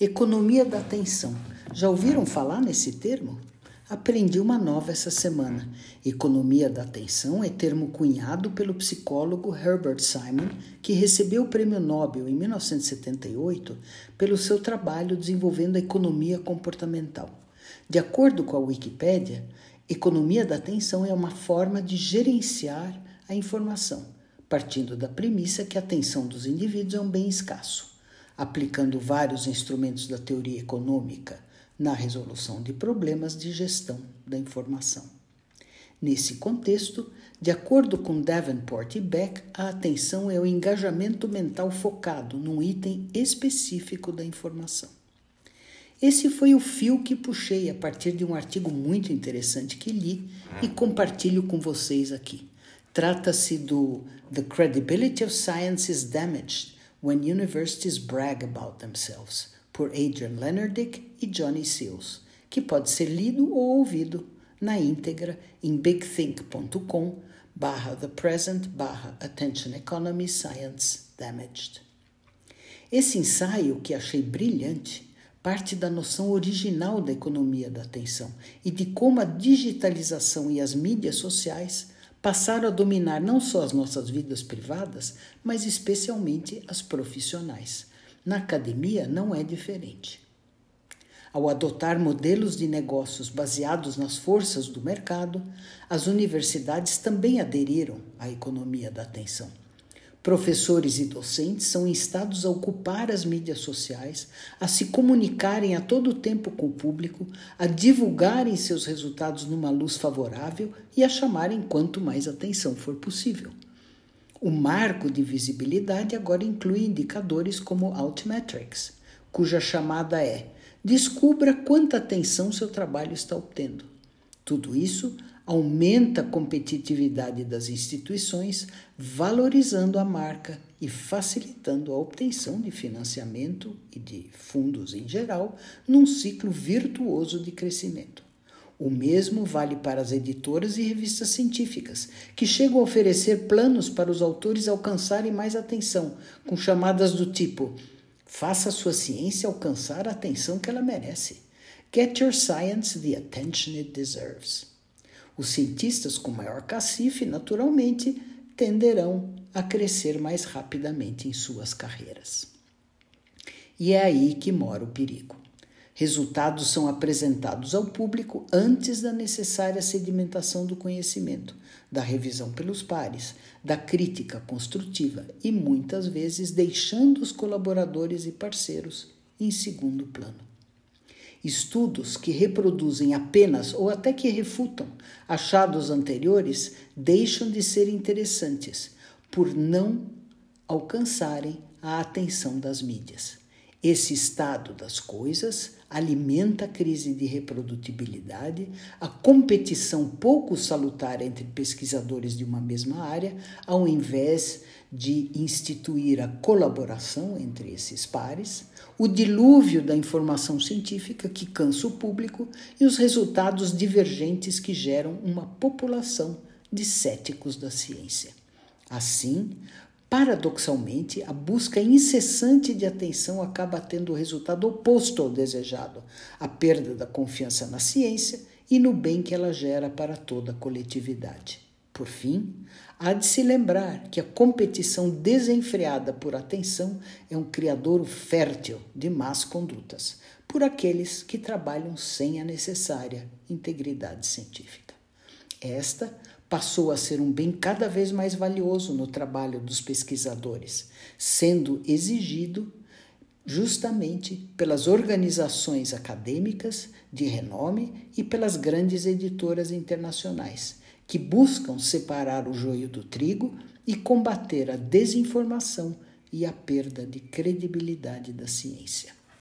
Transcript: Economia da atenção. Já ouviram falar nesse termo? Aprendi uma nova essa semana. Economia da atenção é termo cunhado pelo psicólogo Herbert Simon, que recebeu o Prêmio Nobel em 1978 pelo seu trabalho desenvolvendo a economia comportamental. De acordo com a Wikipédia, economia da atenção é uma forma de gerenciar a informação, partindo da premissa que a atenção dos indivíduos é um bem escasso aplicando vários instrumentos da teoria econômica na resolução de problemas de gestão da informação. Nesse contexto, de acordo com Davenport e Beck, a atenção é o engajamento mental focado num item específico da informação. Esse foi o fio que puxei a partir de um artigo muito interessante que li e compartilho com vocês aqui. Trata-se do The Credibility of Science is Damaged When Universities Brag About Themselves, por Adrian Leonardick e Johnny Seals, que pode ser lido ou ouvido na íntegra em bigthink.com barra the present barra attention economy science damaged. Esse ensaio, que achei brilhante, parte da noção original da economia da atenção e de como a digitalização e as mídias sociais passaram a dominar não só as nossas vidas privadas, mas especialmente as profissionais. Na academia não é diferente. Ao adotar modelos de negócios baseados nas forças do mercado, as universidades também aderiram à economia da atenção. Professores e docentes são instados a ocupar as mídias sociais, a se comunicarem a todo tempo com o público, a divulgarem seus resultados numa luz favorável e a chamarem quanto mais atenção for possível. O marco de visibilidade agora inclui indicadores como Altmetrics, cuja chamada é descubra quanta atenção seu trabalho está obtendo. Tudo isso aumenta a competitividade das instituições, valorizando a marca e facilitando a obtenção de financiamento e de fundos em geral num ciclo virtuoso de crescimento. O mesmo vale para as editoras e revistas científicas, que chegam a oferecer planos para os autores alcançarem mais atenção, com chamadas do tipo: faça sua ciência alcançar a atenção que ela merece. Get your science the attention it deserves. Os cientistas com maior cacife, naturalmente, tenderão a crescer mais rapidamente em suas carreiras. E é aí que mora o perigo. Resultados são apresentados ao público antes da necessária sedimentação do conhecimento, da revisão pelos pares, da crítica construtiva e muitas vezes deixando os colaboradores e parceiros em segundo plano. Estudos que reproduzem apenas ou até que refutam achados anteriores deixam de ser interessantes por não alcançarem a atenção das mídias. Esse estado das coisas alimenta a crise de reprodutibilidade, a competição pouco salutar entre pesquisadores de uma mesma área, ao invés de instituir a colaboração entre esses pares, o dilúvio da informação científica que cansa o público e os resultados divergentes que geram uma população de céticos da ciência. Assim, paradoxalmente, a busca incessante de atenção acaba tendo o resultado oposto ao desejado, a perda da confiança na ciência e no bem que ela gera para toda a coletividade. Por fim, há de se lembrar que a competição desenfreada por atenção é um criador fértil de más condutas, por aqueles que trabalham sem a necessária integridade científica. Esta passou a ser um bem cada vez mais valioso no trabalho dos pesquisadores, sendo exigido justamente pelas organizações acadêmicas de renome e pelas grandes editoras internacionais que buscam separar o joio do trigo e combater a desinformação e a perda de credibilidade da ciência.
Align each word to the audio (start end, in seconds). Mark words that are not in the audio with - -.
Economia 0.00 0.64
da 0.64 0.78
atenção. 0.78 1.34
Já 1.72 1.88
ouviram 1.88 2.26
falar 2.26 2.60
nesse 2.60 2.92
termo? 2.94 3.38
Aprendi 3.88 4.40
uma 4.40 4.58
nova 4.58 4.90
essa 4.90 5.10
semana. 5.10 5.68
Economia 6.04 6.68
da 6.68 6.82
atenção 6.82 7.44
é 7.44 7.48
termo 7.48 7.88
cunhado 7.88 8.50
pelo 8.50 8.74
psicólogo 8.74 9.54
Herbert 9.54 10.00
Simon, 10.00 10.48
que 10.82 10.92
recebeu 10.92 11.44
o 11.44 11.48
Prêmio 11.48 11.78
Nobel 11.78 12.28
em 12.28 12.34
1978 12.34 13.78
pelo 14.18 14.36
seu 14.36 14.58
trabalho 14.58 15.16
desenvolvendo 15.16 15.76
a 15.76 15.78
economia 15.78 16.40
comportamental. 16.40 17.30
De 17.88 17.98
acordo 17.98 18.42
com 18.42 18.56
a 18.56 18.60
Wikipédia, 18.60 19.44
economia 19.88 20.44
da 20.44 20.56
atenção 20.56 21.06
é 21.06 21.14
uma 21.14 21.30
forma 21.30 21.80
de 21.80 21.96
gerenciar 21.96 23.00
a 23.28 23.34
informação, 23.34 24.04
partindo 24.48 24.96
da 24.96 25.08
premissa 25.08 25.64
que 25.64 25.78
a 25.78 25.80
atenção 25.80 26.26
dos 26.26 26.46
indivíduos 26.46 26.94
é 26.94 27.00
um 27.00 27.08
bem 27.08 27.28
escasso 27.28 27.94
aplicando 28.36 28.98
vários 28.98 29.46
instrumentos 29.46 30.08
da 30.08 30.18
teoria 30.18 30.58
econômica 30.58 31.38
na 31.78 31.92
resolução 31.92 32.62
de 32.62 32.72
problemas 32.72 33.36
de 33.36 33.52
gestão 33.52 34.00
da 34.26 34.36
informação. 34.36 35.04
Nesse 36.02 36.34
contexto, 36.34 37.10
de 37.40 37.50
acordo 37.50 37.96
com 37.96 38.20
Davenport 38.20 38.96
e 38.96 39.00
Beck, 39.00 39.42
a 39.54 39.68
atenção 39.68 40.30
é 40.30 40.38
o 40.38 40.46
engajamento 40.46 41.28
mental 41.28 41.70
focado 41.70 42.36
num 42.36 42.62
item 42.62 43.08
específico 43.14 44.12
da 44.12 44.24
informação. 44.24 44.90
Esse 46.02 46.28
foi 46.28 46.54
o 46.54 46.60
fio 46.60 47.02
que 47.02 47.16
puxei 47.16 47.70
a 47.70 47.74
partir 47.74 48.12
de 48.12 48.24
um 48.24 48.34
artigo 48.34 48.70
muito 48.70 49.12
interessante 49.12 49.76
que 49.76 49.90
li 49.90 50.28
e 50.60 50.68
compartilho 50.68 51.44
com 51.44 51.58
vocês 51.58 52.12
aqui. 52.12 52.46
Trata-se 52.94 53.58
do 53.58 54.04
The 54.30 54.44
Credibility 54.44 55.24
of 55.24 55.32
Science 55.32 55.90
is 55.90 56.04
Damaged 56.04 56.76
When 57.02 57.28
Universities 57.28 57.98
Brag 57.98 58.44
About 58.44 58.78
Themselves, 58.78 59.48
por 59.72 59.88
Adrian 59.88 60.38
Leonardick 60.38 61.02
e 61.20 61.26
Johnny 61.26 61.64
Seals, 61.64 62.20
que 62.48 62.60
pode 62.60 62.88
ser 62.88 63.06
lido 63.06 63.52
ou 63.52 63.78
ouvido 63.78 64.28
na 64.60 64.78
íntegra 64.78 65.36
em 65.60 65.76
bigthink.com 65.76 67.18
barra 67.56 67.96
the 67.96 68.06
present 68.06 68.68
barra 68.68 69.16
attention 69.20 69.74
economy 69.74 70.28
science 70.28 71.06
damaged. 71.18 71.80
Esse 72.92 73.18
ensaio, 73.18 73.80
que 73.80 73.92
achei 73.92 74.22
brilhante, 74.22 75.12
parte 75.42 75.74
da 75.74 75.90
noção 75.90 76.30
original 76.30 77.00
da 77.00 77.10
economia 77.10 77.68
da 77.68 77.82
atenção 77.82 78.32
e 78.64 78.70
de 78.70 78.86
como 78.86 79.20
a 79.20 79.24
digitalização 79.24 80.48
e 80.48 80.60
as 80.60 80.76
mídias 80.76 81.16
sociais 81.16 81.92
passaram 82.24 82.68
a 82.68 82.70
dominar 82.70 83.20
não 83.20 83.38
só 83.38 83.62
as 83.62 83.74
nossas 83.74 84.08
vidas 84.08 84.42
privadas, 84.42 85.16
mas 85.42 85.66
especialmente 85.66 86.62
as 86.66 86.80
profissionais. 86.80 87.84
Na 88.24 88.36
academia 88.36 89.06
não 89.06 89.34
é 89.34 89.42
diferente. 89.42 90.26
Ao 91.34 91.50
adotar 91.50 92.00
modelos 92.00 92.56
de 92.56 92.66
negócios 92.66 93.28
baseados 93.28 93.98
nas 93.98 94.16
forças 94.16 94.68
do 94.68 94.80
mercado, 94.80 95.42
as 95.90 96.06
universidades 96.06 96.96
também 96.96 97.42
aderiram 97.42 98.00
à 98.18 98.30
economia 98.30 98.90
da 98.90 99.02
atenção. 99.02 99.52
Professores 100.24 100.98
e 100.98 101.04
docentes 101.04 101.66
são 101.66 101.86
instados 101.86 102.46
a 102.46 102.48
ocupar 102.48 103.10
as 103.10 103.26
mídias 103.26 103.58
sociais, 103.58 104.26
a 104.58 104.66
se 104.66 104.86
comunicarem 104.86 105.76
a 105.76 105.82
todo 105.82 106.14
tempo 106.14 106.50
com 106.50 106.68
o 106.68 106.72
público, 106.72 107.26
a 107.58 107.66
divulgarem 107.66 108.56
seus 108.56 108.86
resultados 108.86 109.44
numa 109.44 109.68
luz 109.68 109.98
favorável 109.98 110.72
e 110.96 111.04
a 111.04 111.10
chamarem 111.10 111.60
quanto 111.60 112.00
mais 112.00 112.26
atenção 112.26 112.74
for 112.74 112.94
possível. 112.94 113.50
O 114.40 114.50
marco 114.50 115.10
de 115.10 115.22
visibilidade 115.22 116.16
agora 116.16 116.42
inclui 116.42 116.86
indicadores 116.86 117.60
como 117.60 117.92
Altmetrics, 117.92 118.94
cuja 119.30 119.60
chamada 119.60 120.24
é 120.24 120.54
descubra 120.82 121.52
quanta 121.52 121.98
atenção 121.98 122.50
seu 122.50 122.68
trabalho 122.68 123.12
está 123.12 123.36
obtendo. 123.36 123.93
Tudo 124.44 124.76
isso 124.76 125.16
aumenta 125.46 126.22
a 126.22 126.24
competitividade 126.24 127.44
das 127.44 127.68
instituições, 127.68 128.66
valorizando 128.96 129.98
a 129.98 130.04
marca 130.04 130.58
e 130.80 130.88
facilitando 130.88 131.92
a 131.92 131.98
obtenção 131.98 132.60
de 132.60 132.70
financiamento 132.70 133.76
e 133.94 133.98
de 133.98 134.26
fundos 134.32 134.94
em 134.94 135.08
geral 135.08 135.56
num 135.86 136.06
ciclo 136.06 136.50
virtuoso 136.50 137.42
de 137.42 137.50
crescimento. 137.50 138.22
O 138.78 138.90
mesmo 138.90 139.44
vale 139.44 139.76
para 139.76 140.00
as 140.00 140.12
editoras 140.12 140.76
e 140.78 140.82
revistas 140.82 141.28
científicas, 141.28 142.08
que 142.34 142.46
chegam 142.46 142.80
a 142.80 142.82
oferecer 142.82 143.46
planos 143.46 143.88
para 143.88 144.10
os 144.10 144.20
autores 144.20 144.66
alcançarem 144.66 145.30
mais 145.30 145.54
atenção, 145.54 146.16
com 146.44 146.56
chamadas 146.56 147.12
do 147.12 147.26
tipo: 147.26 147.74
faça 148.26 148.70
sua 148.70 148.92
ciência 148.92 149.46
alcançar 149.46 150.08
a 150.08 150.10
atenção 150.10 150.58
que 150.58 150.68
ela 150.68 150.82
merece. 150.82 151.44
Get 151.94 152.20
your 152.20 152.32
science 152.32 152.98
the 152.98 153.14
attention 153.14 153.76
it 153.76 153.92
deserves. 153.92 154.66
Os 155.36 155.50
cientistas 155.50 156.18
com 156.18 156.32
maior 156.32 156.62
cacife, 156.62 157.24
naturalmente, 157.24 158.20
tenderão 158.56 159.32
a 159.54 159.62
crescer 159.62 160.20
mais 160.20 160.42
rapidamente 160.42 161.28
em 161.28 161.32
suas 161.32 161.72
carreiras. 161.72 162.48
E 163.78 163.92
é 163.92 164.02
aí 164.02 164.34
que 164.34 164.50
mora 164.50 164.82
o 164.82 164.88
perigo. 164.88 165.36
Resultados 165.94 166.66
são 166.66 166.88
apresentados 166.88 167.76
ao 167.76 167.86
público 167.86 168.44
antes 168.52 169.00
da 169.00 169.12
necessária 169.12 169.80
sedimentação 169.80 170.66
do 170.66 170.74
conhecimento, 170.74 171.54
da 171.92 172.00
revisão 172.00 172.50
pelos 172.50 172.82
pares, 172.82 173.36
da 173.62 173.76
crítica 173.76 174.40
construtiva 174.40 175.24
e 175.44 175.52
muitas 175.52 176.08
vezes 176.08 176.50
deixando 176.50 177.18
os 177.18 177.30
colaboradores 177.30 178.26
e 178.26 178.32
parceiros 178.32 179.12
em 179.38 179.52
segundo 179.52 180.06
plano. 180.06 180.53
Estudos 181.44 182.16
que 182.16 182.32
reproduzem 182.32 183.12
apenas 183.12 183.74
ou 183.74 183.90
até 183.90 184.14
que 184.14 184.30
refutam 184.30 184.86
achados 185.28 185.90
anteriores 185.90 186.72
deixam 186.96 187.50
de 187.50 187.62
ser 187.62 187.86
interessantes 187.86 188.92
por 189.30 189.54
não 189.54 190.06
alcançarem 190.66 191.58
a 191.82 192.00
atenção 192.00 192.58
das 192.58 192.80
mídias. 192.80 193.43
Esse 193.84 194.14
estado 194.14 194.72
das 194.72 194.98
coisas 194.98 195.72
alimenta 195.90 196.64
a 196.64 196.68
crise 196.68 197.12
de 197.12 197.26
reprodutibilidade, 197.26 198.66
a 198.98 199.06
competição 199.06 200.08
pouco 200.08 200.56
salutar 200.56 201.20
entre 201.20 201.44
pesquisadores 201.44 202.34
de 202.34 202.44
uma 202.44 202.62
mesma 202.62 203.04
área, 203.04 203.36
ao 203.66 203.86
invés 203.86 204.62
de 204.90 205.30
instituir 205.34 206.18
a 206.22 206.28
colaboração 206.28 207.36
entre 207.38 207.74
esses 207.74 208.06
pares, 208.06 208.64
o 208.96 209.06
dilúvio 209.06 209.82
da 209.82 209.94
informação 209.94 210.58
científica 210.58 211.28
que 211.28 211.44
cansa 211.44 211.86
o 211.86 211.90
público 211.90 212.48
e 212.80 212.86
os 212.86 212.96
resultados 212.96 213.76
divergentes 213.76 214.58
que 214.58 214.72
geram 214.72 215.18
uma 215.22 215.44
população 215.44 216.38
de 216.72 216.86
céticos 216.86 217.54
da 217.54 217.70
ciência. 217.70 218.32
Assim, 218.88 219.50
paradoxalmente, 220.14 221.24
a 221.24 221.32
busca 221.32 221.80
incessante 221.80 222.72
de 222.72 222.86
atenção 222.86 223.42
acaba 223.42 223.80
tendo 223.80 224.12
o 224.12 224.14
resultado 224.14 224.68
oposto 224.68 225.20
ao 225.20 225.28
desejado, 225.28 226.04
a 226.38 226.46
perda 226.46 226.94
da 226.94 227.04
confiança 227.04 227.66
na 227.66 227.80
ciência 227.80 228.40
e 228.70 228.78
no 228.78 228.92
bem 228.92 229.22
que 229.22 229.34
ela 229.34 229.52
gera 229.52 229.90
para 229.90 230.16
toda 230.16 230.52
a 230.52 230.54
coletividade. 230.54 231.58
Por 231.92 232.06
fim, 232.06 232.54
há 232.96 233.12
de 233.12 233.26
se 233.26 233.42
lembrar 233.42 234.04
que 234.08 234.20
a 234.20 234.24
competição 234.24 235.10
desenfreada 235.10 236.12
por 236.12 236.36
atenção 236.36 237.00
é 237.28 237.36
um 237.36 237.50
criador 237.50 238.04
fértil 238.04 238.78
de 238.94 239.10
más 239.10 239.44
condutas, 239.44 240.18
por 240.46 240.62
aqueles 240.62 241.24
que 241.24 241.38
trabalham 241.38 241.96
sem 241.96 242.40
a 242.40 242.44
necessária 242.44 243.28
integridade 243.50 244.28
científica. 244.28 244.94
Esta 245.60 246.16
passou 246.54 246.92
a 246.92 246.96
ser 246.96 247.20
um 247.20 247.32
bem 247.32 247.50
cada 247.50 247.88
vez 247.88 248.12
mais 248.12 248.36
valioso 248.36 248.94
no 248.94 249.08
trabalho 249.08 249.58
dos 249.58 249.80
pesquisadores, 249.80 250.88
sendo 251.18 251.82
exigido 251.84 252.72
justamente 253.44 254.48
pelas 254.56 254.86
organizações 254.86 255.92
acadêmicas 255.92 256.90
de 257.12 257.24
renome 257.24 258.08
e 258.16 258.22
pelas 258.22 258.56
grandes 258.56 259.04
editoras 259.04 259.72
internacionais 259.72 260.76
que 261.08 261.18
buscam 261.18 261.76
separar 261.76 262.46
o 262.46 262.54
joio 262.54 262.88
do 262.88 263.02
trigo 263.02 263.58
e 263.84 263.96
combater 263.96 264.70
a 264.70 264.76
desinformação 264.76 265.96
e 266.32 266.46
a 266.46 266.52
perda 266.52 267.04
de 267.04 267.18
credibilidade 267.18 268.32
da 268.32 268.46
ciência. 268.46 269.23